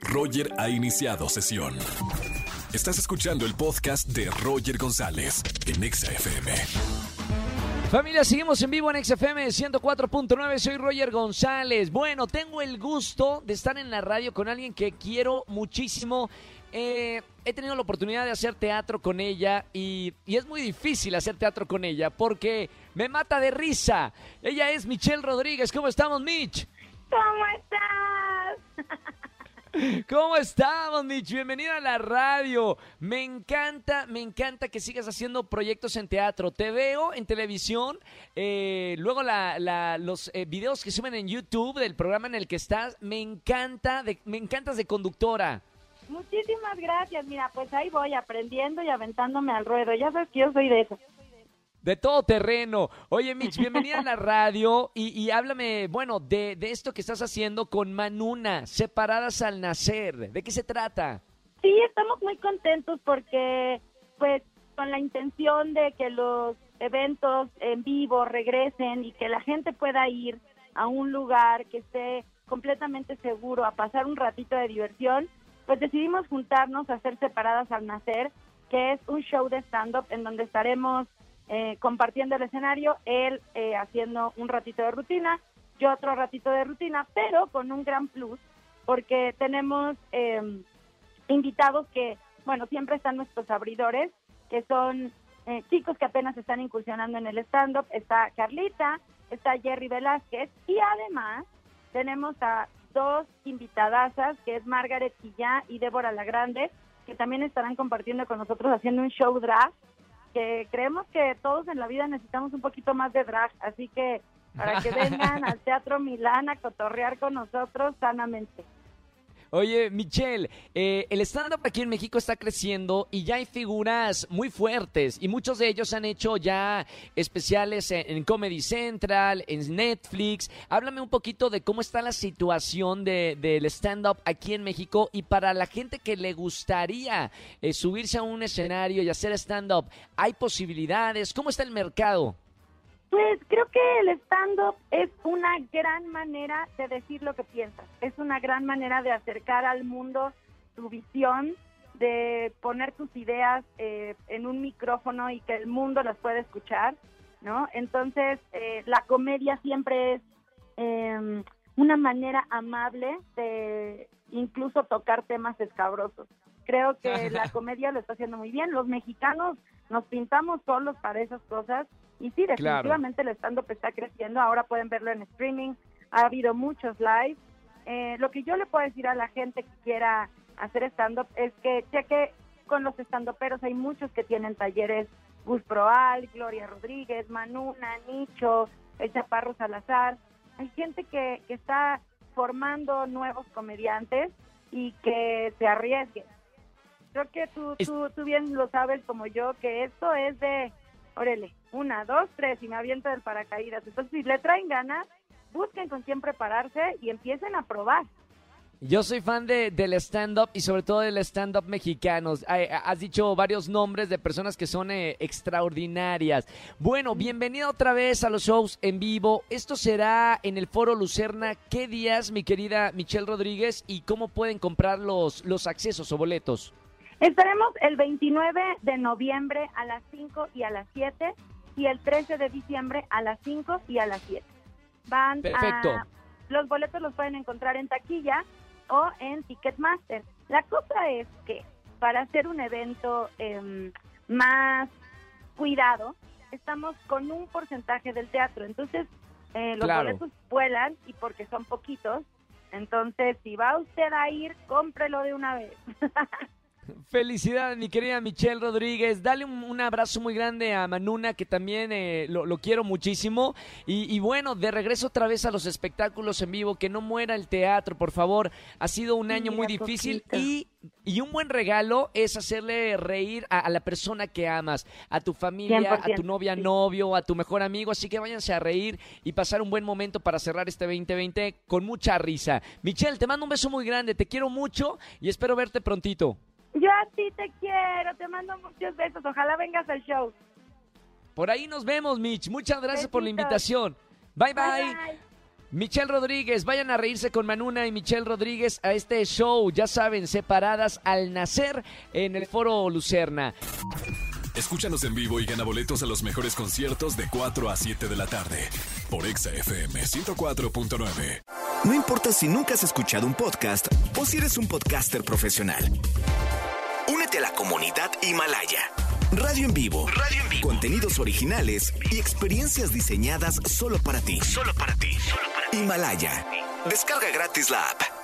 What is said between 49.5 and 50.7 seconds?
al ruedo. Ya sabes que yo soy